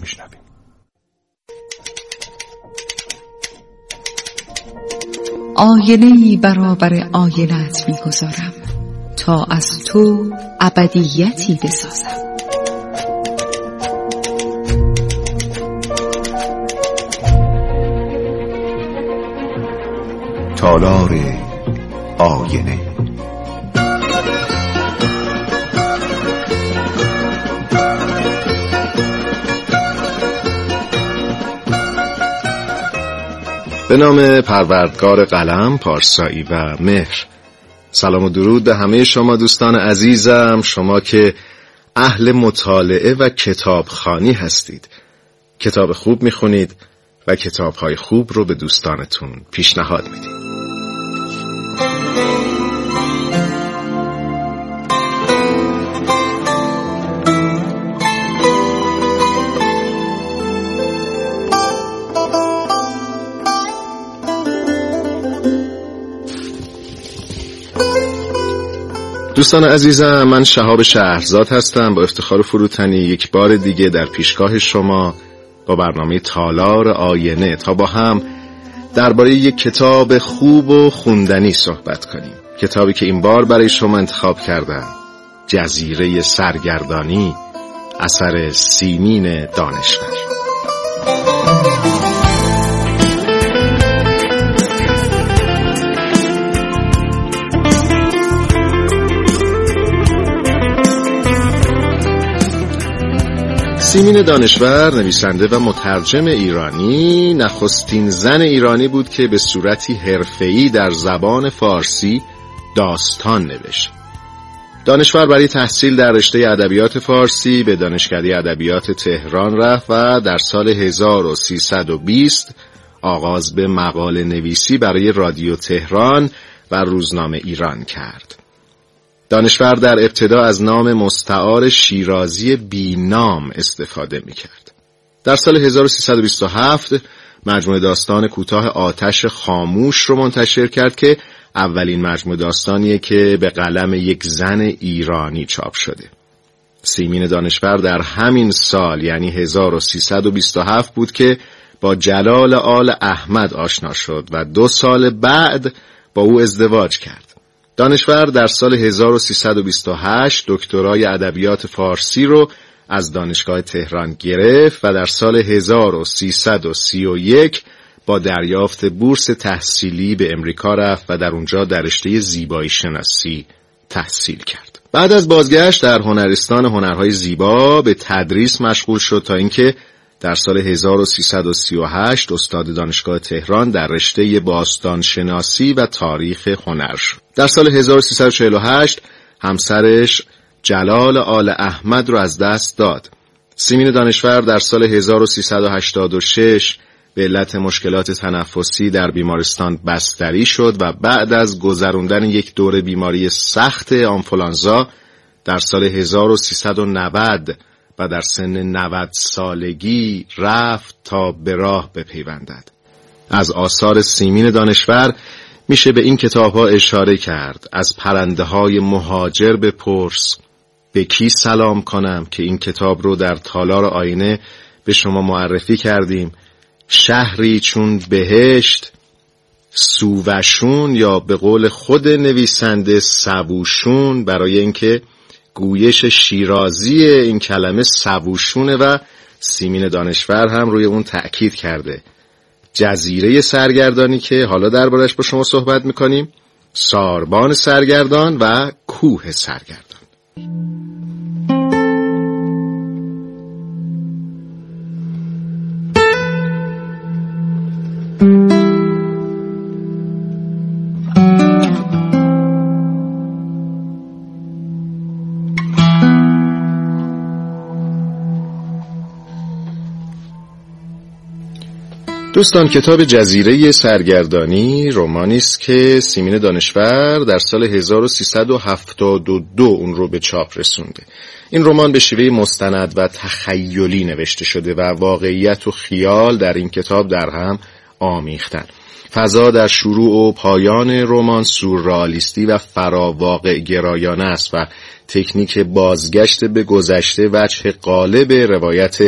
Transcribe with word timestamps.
میشنویم. 0.00 0.40
آینه 5.56 6.36
برابر 6.36 7.08
آینت 7.12 7.88
می‌گذارم 7.88 8.52
تا 9.16 9.46
از 9.50 9.84
تو 9.84 10.30
ابدیتی 10.60 11.58
بسازم. 11.62 12.30
تالار 20.56 21.14
آینه 22.18 22.89
به 33.90 33.96
نام 33.96 34.40
پروردگار 34.40 35.24
قلم، 35.24 35.78
پارسایی 35.78 36.42
و 36.42 36.76
مهر. 36.80 37.26
سلام 37.90 38.24
و 38.24 38.28
درود 38.28 38.64
به 38.64 38.76
همه 38.76 39.04
شما 39.04 39.36
دوستان 39.36 39.74
عزیزم 39.74 40.60
شما 40.62 41.00
که 41.00 41.34
اهل 41.96 42.32
مطالعه 42.32 43.14
و 43.14 43.28
کتابخانی 43.28 44.32
هستید. 44.32 44.88
کتاب 45.58 45.92
خوب 45.92 46.22
می‌خونید 46.22 46.76
و 47.26 47.36
کتابهای 47.36 47.96
خوب 47.96 48.32
رو 48.32 48.44
به 48.44 48.54
دوستانتون 48.54 49.42
پیشنهاد 49.50 50.04
می‌دید. 50.08 50.30
دوستان 69.40 69.64
عزیزم 69.64 70.22
من 70.22 70.44
شهاب 70.44 70.82
شهرزاد 70.82 71.48
هستم 71.48 71.94
با 71.94 72.02
افتخار 72.02 72.42
فروتنی 72.42 72.96
یک 72.96 73.30
بار 73.30 73.56
دیگه 73.56 73.88
در 73.88 74.04
پیشگاه 74.04 74.58
شما 74.58 75.14
با 75.66 75.76
برنامه 75.76 76.18
تالار 76.18 76.88
آینه. 76.88 77.56
تا 77.56 77.74
با 77.74 77.86
هم 77.86 78.22
درباره 78.94 79.34
یک 79.34 79.56
کتاب 79.56 80.18
خوب 80.18 80.68
و 80.68 80.90
خوندنی 80.90 81.52
صحبت 81.52 82.04
کنیم. 82.04 82.34
کتابی 82.60 82.92
که 82.92 83.06
این 83.06 83.20
بار 83.20 83.44
برای 83.44 83.68
شما 83.68 83.98
انتخاب 83.98 84.40
کردم. 84.40 84.86
جزیره 85.46 86.20
سرگردانی 86.20 87.34
اثر 88.00 88.50
سیمین 88.50 89.46
دانشور. 89.56 90.10
سیمین 103.92 104.22
دانشور 104.22 104.94
نویسنده 104.94 105.46
و 105.46 105.60
مترجم 105.60 106.24
ایرانی 106.24 107.34
نخستین 107.34 108.10
زن 108.10 108.40
ایرانی 108.40 108.88
بود 108.88 109.08
که 109.08 109.26
به 109.28 109.38
صورتی 109.38 109.94
حرفه‌ای 109.94 110.68
در 110.68 110.90
زبان 110.90 111.48
فارسی 111.48 112.22
داستان 112.76 113.42
نوشت. 113.42 113.90
دانشور 114.84 115.26
برای 115.26 115.48
تحصیل 115.48 115.96
در 115.96 116.12
رشته 116.12 116.38
ادبیات 116.38 116.98
فارسی 116.98 117.62
به 117.62 117.76
دانشکده 117.76 118.38
ادبیات 118.38 118.90
تهران 118.90 119.56
رفت 119.56 119.90
و 119.90 120.20
در 120.20 120.38
سال 120.38 120.68
1320 120.68 122.54
آغاز 123.02 123.54
به 123.54 123.66
مقاله 123.66 124.24
نویسی 124.24 124.78
برای 124.78 125.12
رادیو 125.12 125.56
تهران 125.56 126.30
و 126.70 126.76
روزنامه 126.76 127.40
ایران 127.44 127.84
کرد. 127.84 128.39
دانشور 129.30 129.74
در 129.74 129.98
ابتدا 129.98 130.42
از 130.42 130.62
نام 130.62 130.92
مستعار 130.92 131.68
شیرازی 131.68 132.56
بینام 132.56 133.50
استفاده 133.54 134.22
می 134.26 134.32
کرد. 134.32 134.72
در 135.24 135.36
سال 135.36 135.56
1327 135.56 136.92
مجموعه 137.46 137.80
داستان 137.80 138.28
کوتاه 138.28 138.66
آتش 138.66 139.26
خاموش 139.26 139.96
رو 139.96 140.16
منتشر 140.16 140.66
کرد 140.66 140.96
که 140.96 141.16
اولین 141.54 142.00
مجموعه 142.00 142.38
داستانیه 142.38 142.98
که 142.98 143.38
به 143.40 143.50
قلم 143.50 143.94
یک 143.94 144.24
زن 144.24 144.60
ایرانی 144.60 145.44
چاپ 145.44 145.74
شده. 145.74 146.10
سیمین 146.82 147.26
دانشور 147.26 147.76
در 147.76 148.02
همین 148.02 148.50
سال 148.50 149.04
یعنی 149.04 149.30
1327 149.30 150.94
بود 150.94 151.12
که 151.12 151.38
با 151.80 151.94
جلال 151.94 152.54
آل 152.54 152.94
احمد 153.00 153.54
آشنا 153.54 153.92
شد 153.92 154.28
و 154.32 154.44
دو 154.44 154.68
سال 154.68 155.10
بعد 155.10 155.74
با 156.14 156.22
او 156.22 156.40
ازدواج 156.40 156.98
کرد. 156.98 157.29
دانشور 157.80 158.24
در 158.24 158.46
سال 158.46 158.74
1328 158.74 160.44
دکترای 160.48 161.04
ادبیات 161.04 161.66
فارسی 161.66 162.24
رو 162.24 162.50
از 162.88 163.12
دانشگاه 163.12 163.62
تهران 163.62 164.16
گرفت 164.18 164.84
و 164.84 164.92
در 164.92 165.04
سال 165.04 165.36
1331 165.36 167.62
با 168.06 168.18
دریافت 168.18 168.84
بورس 168.84 169.24
تحصیلی 169.24 170.14
به 170.14 170.32
امریکا 170.32 170.74
رفت 170.74 171.04
و 171.08 171.18
در 171.18 171.30
اونجا 171.30 171.64
در 171.64 171.82
رشته 171.82 172.20
زیبایی 172.20 172.68
شناسی 172.68 173.46
تحصیل 173.88 174.38
کرد. 174.38 174.80
بعد 174.92 175.12
از 175.12 175.28
بازگشت 175.28 175.82
در 175.82 176.02
هنرستان 176.02 176.64
هنرهای 176.64 177.10
زیبا 177.10 177.82
به 177.82 177.94
تدریس 177.94 178.60
مشغول 178.60 178.98
شد 178.98 179.22
تا 179.26 179.34
اینکه 179.34 179.74
در 180.20 180.34
سال 180.34 180.58
1338 180.58 182.32
استاد 182.32 182.74
دانشگاه 182.74 183.18
تهران 183.18 183.70
در 183.70 183.86
رشته 183.86 184.40
باستان 184.40 185.00
شناسی 185.00 185.72
و 185.72 185.86
تاریخ 185.86 186.48
هنر 186.66 186.96
شد. 186.96 187.16
در 187.34 187.46
سال 187.46 187.68
1348 187.68 189.02
همسرش 189.40 190.22
جلال 190.62 191.16
آل 191.16 191.48
احمد 191.48 192.10
را 192.10 192.20
از 192.20 192.38
دست 192.38 192.78
داد. 192.78 193.10
سیمین 193.56 193.90
دانشور 193.90 194.40
در 194.40 194.58
سال 194.58 194.84
1386 194.84 196.78
به 197.14 197.22
علت 197.22 197.54
مشکلات 197.54 198.10
تنفسی 198.10 198.90
در 198.90 199.10
بیمارستان 199.10 199.76
بستری 199.86 200.46
شد 200.46 200.76
و 200.80 200.92
بعد 200.92 201.32
از 201.32 201.58
گذراندن 201.60 202.24
یک 202.24 202.54
دور 202.54 202.80
بیماری 202.80 203.28
سخت 203.28 203.92
آنفولانزا 203.92 204.88
در 205.44 205.58
سال 205.58 205.84
1390 205.84 207.58
و 208.00 208.08
در 208.08 208.20
سن 208.20 208.56
90 208.62 209.08
سالگی 209.12 210.26
رفت 210.38 210.96
تا 211.04 211.32
به 211.32 211.54
راه 211.54 211.92
بپیوندد. 211.92 212.68
از 213.30 213.50
آثار 213.50 214.00
سیمین 214.00 214.50
دانشور 214.50 215.14
میشه 215.68 215.92
به 215.92 216.00
این 216.00 216.16
کتاب 216.16 216.52
ها 216.52 216.66
اشاره 216.66 217.16
کرد. 217.16 217.64
از 217.72 217.96
پرنده 217.98 218.42
های 218.42 218.78
مهاجر 218.78 219.56
بپرس 219.56 220.38
به 220.92 221.04
کی 221.04 221.28
سلام 221.28 221.82
کنم 221.82 222.26
که 222.30 222.42
این 222.42 222.58
کتاب 222.58 223.02
رو 223.02 223.16
در 223.16 223.34
تالار 223.34 223.84
آینه 223.84 224.40
به 224.84 224.92
شما 224.92 225.22
معرفی 225.22 225.76
کردیم؟ 225.76 226.32
شهری 226.88 227.60
چون 227.60 227.98
بهشت 227.98 228.92
سووشون 229.70 230.96
یا 230.96 231.20
به 231.20 231.36
قول 231.36 231.68
خود 231.68 232.08
نویسنده 232.08 233.00
سبوشون 233.00 234.24
برای 234.24 234.58
اینکه 234.58 235.02
گویش 235.60 236.04
شیرازی 236.04 237.04
این 237.04 237.38
کلمه 237.38 237.82
سبوشونه 237.82 238.76
و 238.76 238.98
سیمین 239.40 239.88
دانشور 239.88 240.48
هم 240.48 240.70
روی 240.70 240.84
اون 240.84 241.02
تأکید 241.02 241.54
کرده. 241.54 242.02
جزیره 242.72 243.40
سرگردانی 243.40 244.18
که 244.18 244.46
حالا 244.46 244.68
دربارش 244.68 245.14
با 245.14 245.24
شما 245.24 245.42
صحبت 245.42 245.84
می‌کنیم 245.84 246.32
ساربان 246.72 247.52
سرگردان 247.52 248.36
و 248.36 248.70
کوه 248.86 249.30
سرگردان. 249.30 250.00
دوستان 272.40 272.68
کتاب 272.68 273.04
جزیره 273.04 273.72
سرگردانی 273.72 274.90
رومانی 274.90 275.36
است 275.36 275.60
که 275.60 276.00
سیمین 276.00 276.38
دانشور 276.38 277.18
در 277.18 277.38
سال 277.38 277.64
1372 277.64 279.64
اون 279.64 279.94
رو 279.94 280.08
به 280.08 280.18
چاپ 280.18 280.58
رسونده. 280.58 281.02
این 281.50 281.64
رمان 281.64 281.92
به 281.92 281.98
شیوه 281.98 282.34
مستند 282.34 282.92
و 282.96 283.08
تخیلی 283.08 284.04
نوشته 284.04 284.44
شده 284.44 284.74
و 284.74 284.80
واقعیت 284.80 285.66
و 285.66 285.70
خیال 285.70 286.38
در 286.38 286.52
این 286.52 286.68
کتاب 286.68 287.08
در 287.08 287.30
هم 287.30 287.58
آمیختن. 287.98 288.64
فضا 289.12 289.50
در 289.50 289.66
شروع 289.66 290.28
و 290.28 290.32
پایان 290.32 290.90
رمان 290.90 291.42
سورئالیستی 291.42 292.46
و 292.46 292.58
فراواقع 292.58 293.58
گرایانه 293.58 294.24
است 294.24 294.54
و 294.54 294.66
تکنیک 295.08 295.58
بازگشت 295.58 296.44
به 296.44 296.62
گذشته 296.62 297.28
وجه 297.32 297.70
قالب 297.70 298.32
روایت 298.32 298.98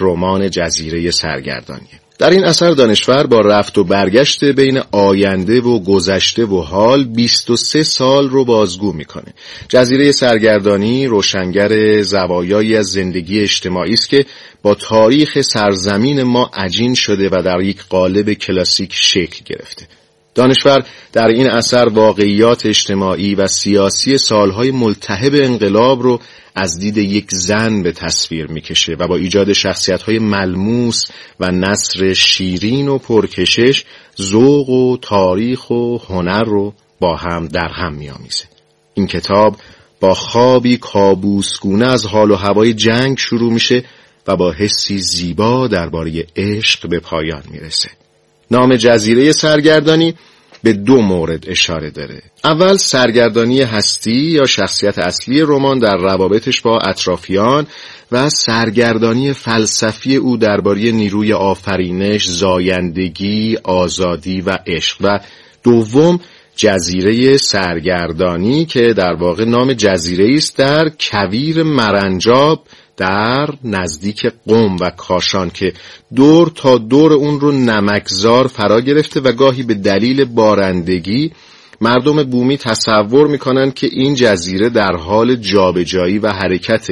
رمان 0.00 0.50
جزیره 0.50 1.10
سرگردانیه 1.10 2.03
در 2.18 2.30
این 2.30 2.44
اثر 2.44 2.70
دانشور 2.70 3.26
با 3.26 3.40
رفت 3.40 3.78
و 3.78 3.84
برگشت 3.84 4.44
بین 4.44 4.80
آینده 4.92 5.60
و 5.60 5.78
گذشته 5.78 6.44
و 6.44 6.60
حال 6.60 7.04
23 7.04 7.82
سال 7.82 8.28
رو 8.28 8.44
بازگو 8.44 8.92
می‌کنه. 8.92 9.34
جزیره 9.68 10.12
سرگردانی 10.12 11.06
روشنگر 11.06 12.02
زوایایی 12.02 12.76
از 12.76 12.86
زندگی 12.86 13.40
اجتماعی 13.40 13.92
است 13.92 14.08
که 14.08 14.24
با 14.62 14.74
تاریخ 14.74 15.40
سرزمین 15.40 16.22
ما 16.22 16.50
عجین 16.54 16.94
شده 16.94 17.28
و 17.32 17.42
در 17.42 17.60
یک 17.60 17.82
قالب 17.88 18.32
کلاسیک 18.32 18.90
شکل 18.94 19.44
گرفته. 19.44 19.86
دانشور 20.34 20.86
در 21.12 21.26
این 21.26 21.50
اثر 21.50 21.88
واقعیات 21.88 22.66
اجتماعی 22.66 23.34
و 23.34 23.46
سیاسی 23.46 24.18
سالهای 24.18 24.70
ملتهب 24.70 25.34
انقلاب 25.34 26.02
رو 26.02 26.20
از 26.54 26.78
دید 26.78 26.96
یک 26.96 27.26
زن 27.30 27.82
به 27.82 27.92
تصویر 27.92 28.46
می‌کشه 28.46 28.96
و 28.98 29.06
با 29.08 29.16
ایجاد 29.16 29.52
شخصیت 29.52 30.02
های 30.02 30.18
ملموس 30.18 31.04
و 31.40 31.50
نصر 31.50 32.12
شیرین 32.12 32.88
و 32.88 32.98
پرکشش 32.98 33.84
ذوق 34.22 34.68
و 34.68 34.96
تاریخ 34.96 35.70
و 35.70 35.98
هنر 36.08 36.44
رو 36.44 36.74
با 37.00 37.16
هم 37.16 37.48
در 37.48 37.68
هم 37.68 37.94
میآمیزه. 37.94 38.44
این 38.94 39.06
کتاب 39.06 39.56
با 40.00 40.14
خوابی 40.14 40.76
کابوسگونه 40.76 41.86
از 41.86 42.06
حال 42.06 42.30
و 42.30 42.36
هوای 42.36 42.74
جنگ 42.74 43.18
شروع 43.18 43.52
میشه 43.52 43.84
و 44.26 44.36
با 44.36 44.52
حسی 44.52 44.98
زیبا 44.98 45.68
درباره 45.68 46.26
عشق 46.36 46.88
به 46.88 47.00
پایان 47.00 47.42
می‌رسه. 47.50 47.90
نام 48.50 48.76
جزیره 48.76 49.32
سرگردانی 49.32 50.14
به 50.62 50.72
دو 50.72 51.02
مورد 51.02 51.44
اشاره 51.48 51.90
داره. 51.90 52.22
اول 52.44 52.76
سرگردانی 52.76 53.62
هستی 53.62 54.10
یا 54.10 54.44
شخصیت 54.44 54.98
اصلی 54.98 55.40
رمان 55.40 55.78
در 55.78 55.96
روابطش 55.96 56.60
با 56.60 56.78
اطرافیان 56.78 57.66
و 58.12 58.28
سرگردانی 58.28 59.32
فلسفی 59.32 60.16
او 60.16 60.36
درباره 60.36 60.92
نیروی 60.92 61.32
آفرینش، 61.32 62.26
زایندگی، 62.28 63.58
آزادی 63.64 64.40
و 64.40 64.58
عشق. 64.66 64.96
و 65.00 65.20
دوم 65.62 66.20
جزیره 66.56 67.36
سرگردانی 67.36 68.64
که 68.64 68.92
در 68.96 69.14
واقع 69.14 69.44
نام 69.44 69.72
جزیره 69.72 70.34
است 70.36 70.56
در 70.56 70.90
کویر 71.00 71.62
مرنجاب 71.62 72.64
در 72.96 73.48
نزدیک 73.64 74.26
قوم 74.46 74.76
و 74.80 74.90
کاشان 74.90 75.50
که 75.50 75.72
دور 76.14 76.52
تا 76.54 76.78
دور 76.78 77.12
اون 77.12 77.40
رو 77.40 77.52
نمکزار 77.52 78.46
فرا 78.46 78.80
گرفته 78.80 79.20
و 79.20 79.32
گاهی 79.32 79.62
به 79.62 79.74
دلیل 79.74 80.24
بارندگی 80.24 81.32
مردم 81.80 82.22
بومی 82.22 82.56
تصور 82.56 83.26
می‌کنن 83.26 83.70
که 83.70 83.88
این 83.92 84.14
جزیره 84.14 84.68
در 84.68 84.96
حال 84.96 85.36
جابجایی 85.36 86.18
و 86.18 86.28
حرکت 86.28 86.88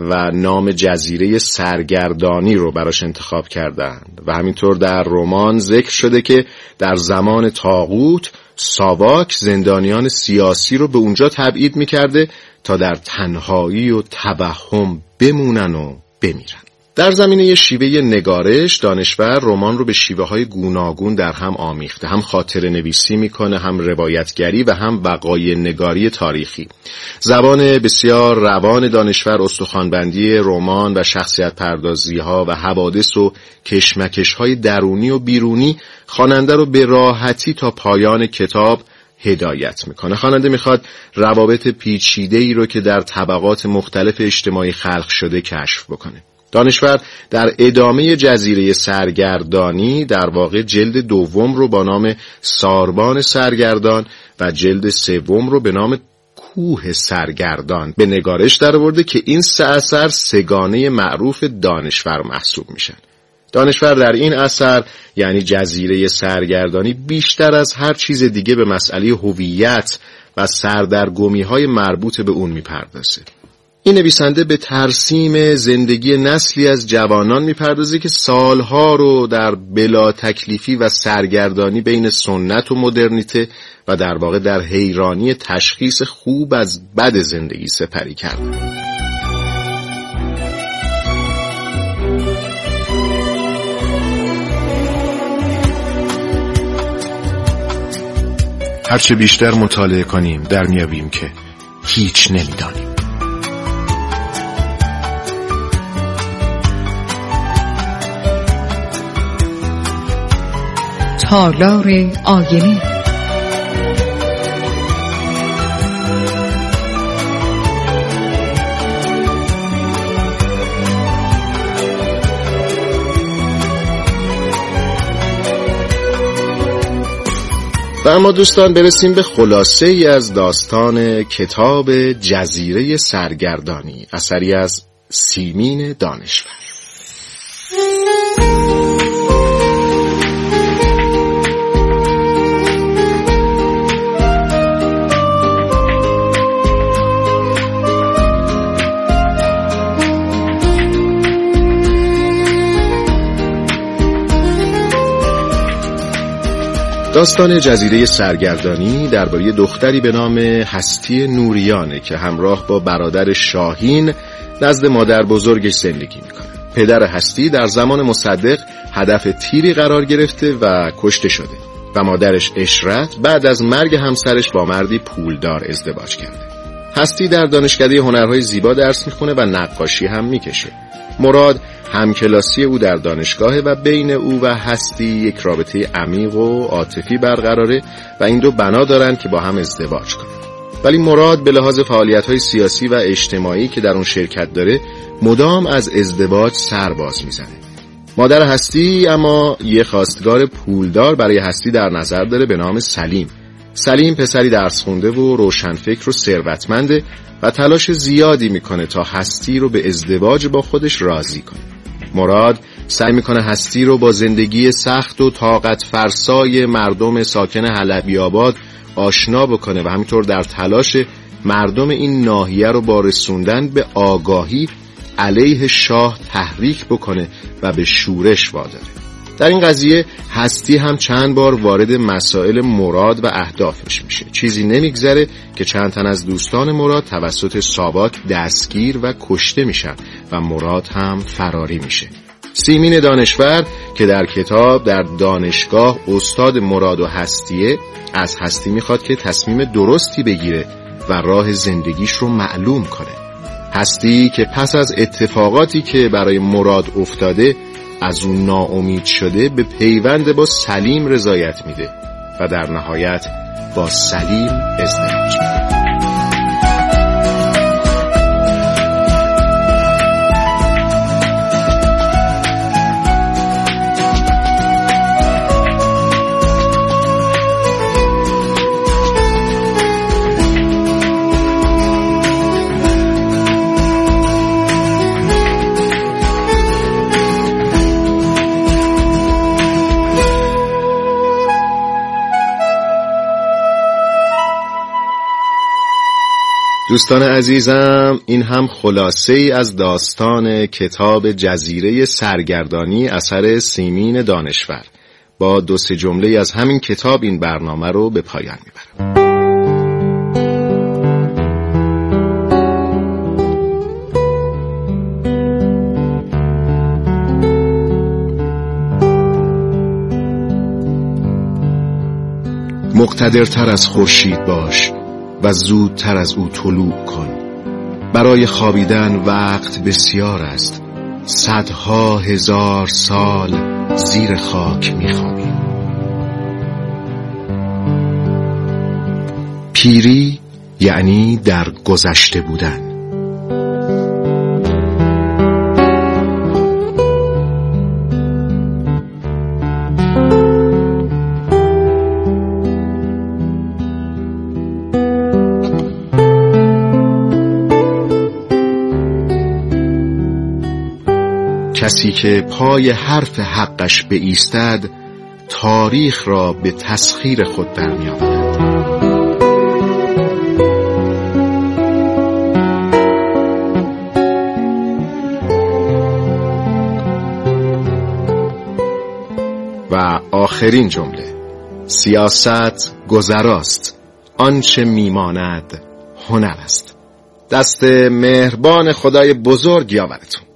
و 0.00 0.30
نام 0.30 0.70
جزیره 0.70 1.38
سرگردانی 1.38 2.54
رو 2.54 2.72
براش 2.72 3.02
انتخاب 3.02 3.48
کردند 3.48 4.20
و 4.26 4.32
همینطور 4.32 4.76
در 4.76 5.02
رمان 5.06 5.58
ذکر 5.58 5.90
شده 5.90 6.22
که 6.22 6.44
در 6.78 6.94
زمان 6.96 7.50
تاغوت 7.50 8.32
ساواک 8.60 9.32
زندانیان 9.32 10.08
سیاسی 10.08 10.76
رو 10.76 10.88
به 10.88 10.98
اونجا 10.98 11.28
تبعید 11.28 11.76
می‌کرده 11.76 12.28
تا 12.64 12.76
در 12.76 12.94
تنهایی 12.94 13.90
و 13.90 14.02
تبهم 14.02 15.02
بمونن 15.18 15.74
و 15.74 15.96
بمیرن. 16.20 16.67
در 16.98 17.10
زمینه 17.10 17.54
شیوه 17.54 17.86
نگارش 17.86 18.76
دانشور 18.76 19.38
رمان 19.42 19.78
رو 19.78 19.84
به 19.84 19.92
شیوه 19.92 20.28
های 20.28 20.44
گوناگون 20.44 21.14
در 21.14 21.32
هم 21.32 21.54
آمیخته. 21.54 22.08
هم 22.08 22.20
خاطر 22.20 22.68
نویسی 22.68 23.16
می‌کنه 23.16 23.58
هم 23.58 23.78
روایتگری 23.78 24.62
و 24.62 24.72
هم 24.72 25.00
وقای 25.04 25.54
نگاری 25.54 26.10
تاریخی. 26.10 26.68
زبان 27.20 27.78
بسیار 27.78 28.38
روان 28.38 28.88
دانشور 28.88 29.42
استخوانبندی 29.42 30.36
رمان 30.36 30.98
و 30.98 31.02
شخصیت 31.02 31.54
پردازی 31.54 32.18
ها 32.18 32.44
و 32.48 32.54
حوادث 32.54 33.16
و 33.16 33.32
کشمکش 33.64 34.32
های 34.32 34.54
درونی 34.54 35.10
و 35.10 35.18
بیرونی 35.18 35.76
خواننده 36.06 36.56
رو 36.56 36.66
به 36.66 36.84
راحتی 36.84 37.54
تا 37.54 37.70
پایان 37.70 38.26
کتاب 38.26 38.82
هدایت 39.18 39.88
می‌کنه. 39.88 40.14
خواننده 40.14 40.48
می‌خواد 40.48 40.86
روابط 41.14 41.68
پیچیده 41.68 42.36
ای 42.36 42.54
رو 42.54 42.66
که 42.66 42.80
در 42.80 43.00
طبقات 43.00 43.66
مختلف 43.66 44.14
اجتماعی 44.18 44.72
خلق 44.72 45.08
شده 45.08 45.40
کشف 45.40 45.84
بکنه. 45.90 46.22
دانشور 46.52 47.00
در 47.30 47.54
ادامه 47.58 48.16
جزیره 48.16 48.72
سرگردانی 48.72 50.04
در 50.04 50.30
واقع 50.34 50.62
جلد 50.62 50.96
دوم 50.96 51.54
رو 51.54 51.68
با 51.68 51.82
نام 51.82 52.14
ساربان 52.40 53.20
سرگردان 53.20 54.06
و 54.40 54.50
جلد 54.50 54.88
سوم 54.88 55.50
رو 55.50 55.60
به 55.60 55.72
نام 55.72 55.98
کوه 56.36 56.92
سرگردان 56.92 57.94
به 57.96 58.06
نگارش 58.06 58.56
در 58.56 59.02
که 59.02 59.22
این 59.24 59.40
سه 59.40 59.64
اثر 59.64 60.08
سگانه 60.08 60.88
معروف 60.88 61.44
دانشور 61.44 62.22
محسوب 62.22 62.70
میشن. 62.70 62.96
دانشور 63.52 63.94
در 63.94 64.12
این 64.12 64.34
اثر 64.34 64.84
یعنی 65.16 65.42
جزیره 65.42 66.08
سرگردانی 66.08 66.94
بیشتر 66.94 67.54
از 67.54 67.74
هر 67.74 67.92
چیز 67.92 68.22
دیگه 68.22 68.54
به 68.54 68.64
مسئله 68.64 69.16
هویت 69.16 69.98
و 70.36 70.46
سردرگمی 70.46 71.42
های 71.42 71.66
مربوط 71.66 72.20
به 72.20 72.32
اون 72.32 72.50
می‌پردازه. 72.50 73.22
این 73.88 73.98
نویسنده 73.98 74.44
به 74.44 74.56
ترسیم 74.56 75.54
زندگی 75.54 76.16
نسلی 76.16 76.68
از 76.68 76.86
جوانان 76.86 77.42
می‌پردازه 77.42 77.98
که 77.98 78.08
سالها 78.08 78.94
رو 78.94 79.26
در 79.26 79.54
بلا 79.54 80.12
تکلیفی 80.12 80.76
و 80.76 80.88
سرگردانی 80.88 81.80
بین 81.80 82.10
سنت 82.10 82.72
و 82.72 82.74
مدرنیته 82.74 83.48
و 83.88 83.96
در 83.96 84.14
واقع 84.14 84.38
در 84.38 84.60
حیرانی 84.60 85.34
تشخیص 85.34 86.02
خوب 86.02 86.54
از 86.54 86.94
بد 86.94 87.16
زندگی 87.16 87.66
سپری 87.66 88.14
کرده 88.14 88.58
هرچه 98.90 99.14
بیشتر 99.14 99.50
مطالعه 99.50 100.02
کنیم 100.02 100.42
در 100.42 100.66
میابیم 100.66 101.10
که 101.10 101.30
هیچ 101.86 102.30
نمی‌دانیم. 102.30 102.87
تالار 111.30 111.88
آینه. 112.24 112.82
و 128.04 128.08
اما 128.08 128.32
دوستان 128.32 128.74
برسیم 128.74 129.14
به 129.14 129.22
خلاصه 129.22 129.86
ای 129.86 130.06
از 130.06 130.34
داستان 130.34 131.22
کتاب 131.22 132.12
جزیره 132.12 132.96
سرگردانی 132.96 134.06
اثری 134.12 134.54
از 134.54 134.82
سیمین 135.10 135.96
دانشور. 135.98 136.67
داستان 157.18 157.60
جزیره 157.60 158.06
سرگردانی 158.06 159.08
درباره 159.08 159.52
دختری 159.52 160.00
به 160.00 160.12
نام 160.12 160.38
هستی 160.38 161.26
نوریانه 161.26 162.00
که 162.00 162.16
همراه 162.16 162.66
با 162.66 162.78
برادر 162.78 163.32
شاهین 163.32 164.14
نزد 164.62 164.86
مادر 164.86 165.22
بزرگش 165.22 165.72
زندگی 165.72 166.20
می‌کنه. 166.20 166.46
پدر 166.74 167.06
هستی 167.06 167.50
در 167.50 167.66
زمان 167.66 168.02
مصدق 168.02 168.58
هدف 168.92 169.28
تیری 169.42 169.72
قرار 169.72 170.04
گرفته 170.04 170.52
و 170.52 170.90
کشته 170.98 171.28
شده 171.28 171.56
و 171.96 172.04
مادرش 172.04 172.52
اشرت 172.56 173.16
بعد 173.22 173.46
از 173.46 173.62
مرگ 173.62 173.94
همسرش 173.94 174.50
با 174.50 174.64
مردی 174.64 174.98
پولدار 174.98 175.64
ازدواج 175.68 176.16
کرده. 176.16 176.38
هستی 176.96 177.28
در 177.28 177.44
دانشکده 177.44 178.00
هنرهای 178.00 178.40
زیبا 178.40 178.74
درس 178.74 179.06
می‌خونه 179.06 179.34
و 179.36 179.40
نقاشی 179.40 180.06
هم 180.06 180.24
می‌کشه. 180.24 180.68
مراد 181.20 181.60
همکلاسی 181.92 182.64
او 182.64 182.78
در 182.78 182.96
دانشگاه 182.96 183.58
و 183.58 183.74
بین 183.74 184.10
او 184.10 184.40
و 184.42 184.54
هستی 184.54 185.04
یک 185.04 185.38
رابطه 185.38 185.90
عمیق 185.94 186.34
و 186.34 186.66
عاطفی 186.66 187.16
برقراره 187.16 187.82
و 188.20 188.24
این 188.24 188.38
دو 188.38 188.50
بنا 188.50 188.84
دارند 188.84 189.18
که 189.18 189.28
با 189.28 189.40
هم 189.40 189.58
ازدواج 189.58 190.14
کنند. 190.14 190.38
ولی 190.84 190.98
مراد 190.98 191.44
به 191.44 191.50
لحاظ 191.50 191.80
فعالیت 191.80 192.26
های 192.26 192.38
سیاسی 192.38 192.88
و 192.88 192.94
اجتماعی 192.94 193.68
که 193.68 193.80
در 193.80 193.90
اون 193.90 194.04
شرکت 194.04 194.52
داره 194.52 194.80
مدام 195.22 195.66
از 195.66 195.88
ازدواج 195.88 196.52
سر 196.52 196.92
باز 196.92 197.24
می‌زنه. 197.24 197.46
مادر 198.16 198.42
هستی 198.42 199.06
اما 199.08 199.56
یه 199.64 199.84
خواستگار 199.84 200.46
پولدار 200.46 201.14
برای 201.14 201.38
هستی 201.38 201.70
در 201.70 201.88
نظر 201.88 202.24
داره 202.24 202.46
به 202.46 202.56
نام 202.56 202.80
سلیم. 202.80 203.28
سلیم 203.80 204.14
پسری 204.14 204.50
درس 204.50 204.82
خونده 204.82 205.10
و 205.10 205.36
روشنفکر 205.36 206.08
و 206.08 206.12
ثروتمنده 206.12 207.02
و 207.42 207.50
تلاش 207.50 207.92
زیادی 207.92 208.48
می‌کنه 208.48 208.86
تا 208.86 209.02
هستی 209.02 209.58
رو 209.58 209.68
به 209.68 209.88
ازدواج 209.88 210.46
با 210.46 210.62
خودش 210.62 211.02
راضی 211.02 211.42
کنه. 211.42 211.60
مراد 212.14 212.58
سعی 212.88 213.12
می‌کنه 213.12 213.42
هستی 213.42 213.84
رو 213.84 213.98
با 213.98 214.12
زندگی 214.12 214.72
سخت 214.72 215.20
و 215.20 215.30
طاقت 215.30 215.84
فرسای 215.84 216.66
مردم 216.66 217.22
ساکن 217.22 217.64
حلبی 217.66 218.18
آباد 218.18 218.56
آشنا 218.96 219.46
بکنه 219.46 219.82
و 219.82 219.88
همینطور 219.88 220.22
در 220.22 220.42
تلاش 220.42 220.96
مردم 221.44 221.88
این 221.88 222.24
ناحیه 222.24 222.68
رو 222.68 222.80
با 222.80 223.00
رسوندن 223.00 223.68
به 223.68 223.86
آگاهی 223.94 224.68
علیه 225.18 225.66
شاه 225.66 226.18
تحریک 226.28 226.84
بکنه 226.84 227.28
و 227.62 227.72
به 227.72 227.84
شورش 227.84 228.54
واداره. 228.54 229.07
در 229.38 229.48
این 229.48 229.60
قضیه 229.60 230.04
هستی 230.30 230.76
هم 230.76 230.96
چند 230.96 231.34
بار 231.34 231.54
وارد 231.54 231.92
مسائل 231.92 232.60
مراد 232.60 233.24
و 233.24 233.30
اهدافش 233.32 234.04
میشه. 234.04 234.26
چیزی 234.32 234.66
نمیگذره 234.66 235.26
که 235.54 235.64
چند 235.64 235.92
تن 235.92 236.06
از 236.06 236.26
دوستان 236.26 236.72
مراد 236.72 237.04
توسط 237.04 237.60
سابات 237.60 238.16
دستگیر 238.30 238.98
و 239.02 239.14
کشته 239.20 239.64
میشن 239.64 239.94
و 240.32 240.40
مراد 240.40 240.86
هم 240.86 241.18
فراری 241.18 241.78
میشه. 241.78 242.08
سیمین 242.52 243.00
دانشور 243.00 243.64
که 243.94 244.06
در 244.06 244.26
کتاب 244.26 244.84
در 244.84 245.02
دانشگاه 245.02 245.98
استاد 246.08 246.58
مراد 246.58 247.00
و 247.00 247.06
هستیه 247.06 247.78
از 248.14 248.36
هستی 248.40 248.70
می‌خواد 248.70 249.02
که 249.02 249.16
تصمیم 249.16 249.64
درستی 249.64 250.22
بگیره 250.22 250.66
و 251.08 251.12
راه 251.12 251.52
زندگیش 251.52 252.10
رو 252.10 252.28
معلوم 252.28 252.84
کنه. 252.84 253.28
هستی 253.74 254.30
که 254.36 254.44
پس 254.56 254.74
از 254.74 254.94
اتفاقاتی 254.98 255.82
که 255.82 256.08
برای 256.08 256.38
مراد 256.38 256.84
افتاده 256.96 257.56
از 258.02 258.24
اون 258.24 258.46
ناامید 258.46 259.04
شده 259.04 259.48
به 259.48 259.62
پیوند 259.62 260.32
با 260.36 260.46
سلیم 260.46 261.06
رضایت 261.06 261.66
میده 261.66 261.88
و 262.40 262.48
در 262.48 262.70
نهایت 262.70 263.26
با 263.76 263.90
سلیم 263.90 264.48
ازدواج 264.78 265.32
میده 265.32 265.57
دوستان 296.88 297.22
عزیزم 297.22 298.20
این 298.26 298.42
هم 298.42 298.66
خلاصه 298.66 299.32
ای 299.32 299.52
از 299.52 299.76
داستان 299.76 300.66
کتاب 300.66 301.32
جزیره 301.32 302.04
سرگردانی 302.04 303.08
اثر 303.08 303.58
سیمین 303.58 304.22
دانشور. 304.22 304.84
با 305.38 305.60
دو 305.60 305.76
سه 305.76 305.96
جمله 305.96 306.38
از 306.38 306.52
همین 306.52 306.78
کتاب 306.80 307.22
این 307.22 307.40
برنامه 307.40 307.90
رو 307.90 308.10
به 308.10 308.22
پایان 308.22 308.58
می‌برم. 308.64 309.28
مقتدرتر 322.94 323.70
از 323.70 323.86
خورشید 323.86 324.44
باش. 324.44 324.92
و 325.42 325.52
زودتر 325.52 326.16
از 326.16 326.34
او 326.34 326.48
طلوع 326.48 327.04
کن. 327.04 327.28
برای 328.12 328.46
خوابیدن 328.46 329.16
وقت 329.16 329.78
بسیار 329.84 330.42
است. 330.42 330.82
صدها 331.24 332.18
هزار 332.18 332.86
سال 332.86 333.54
زیر 333.96 334.36
خاک 334.36 334.94
میخوابی 334.94 335.48
پیری 339.72 340.40
یعنی 340.80 341.36
در 341.36 341.70
گذشته 341.84 342.40
بودن. 342.40 342.87
کسی 361.88 362.12
که 362.12 362.46
پای 362.50 362.90
حرف 362.90 363.38
حقش 363.38 364.06
ایستد 364.10 364.84
تاریخ 365.48 366.28
را 366.28 366.52
به 366.52 366.70
تسخیر 366.70 367.44
خود 367.44 367.72
در 367.72 367.96
می 367.96 368.10
و 379.90 380.20
آخرین 380.32 380.88
جمله 380.88 381.34
سیاست 381.86 382.94
گذراست 383.08 384.00
آنچه 384.36 384.84
میماند 384.84 385.82
هنر 386.28 386.54
است. 386.64 386.96
دست 387.50 387.84
مهربان 388.10 388.92
خدای 388.92 389.34
بزرگ 389.34 389.92
یاورتون. 389.92 390.47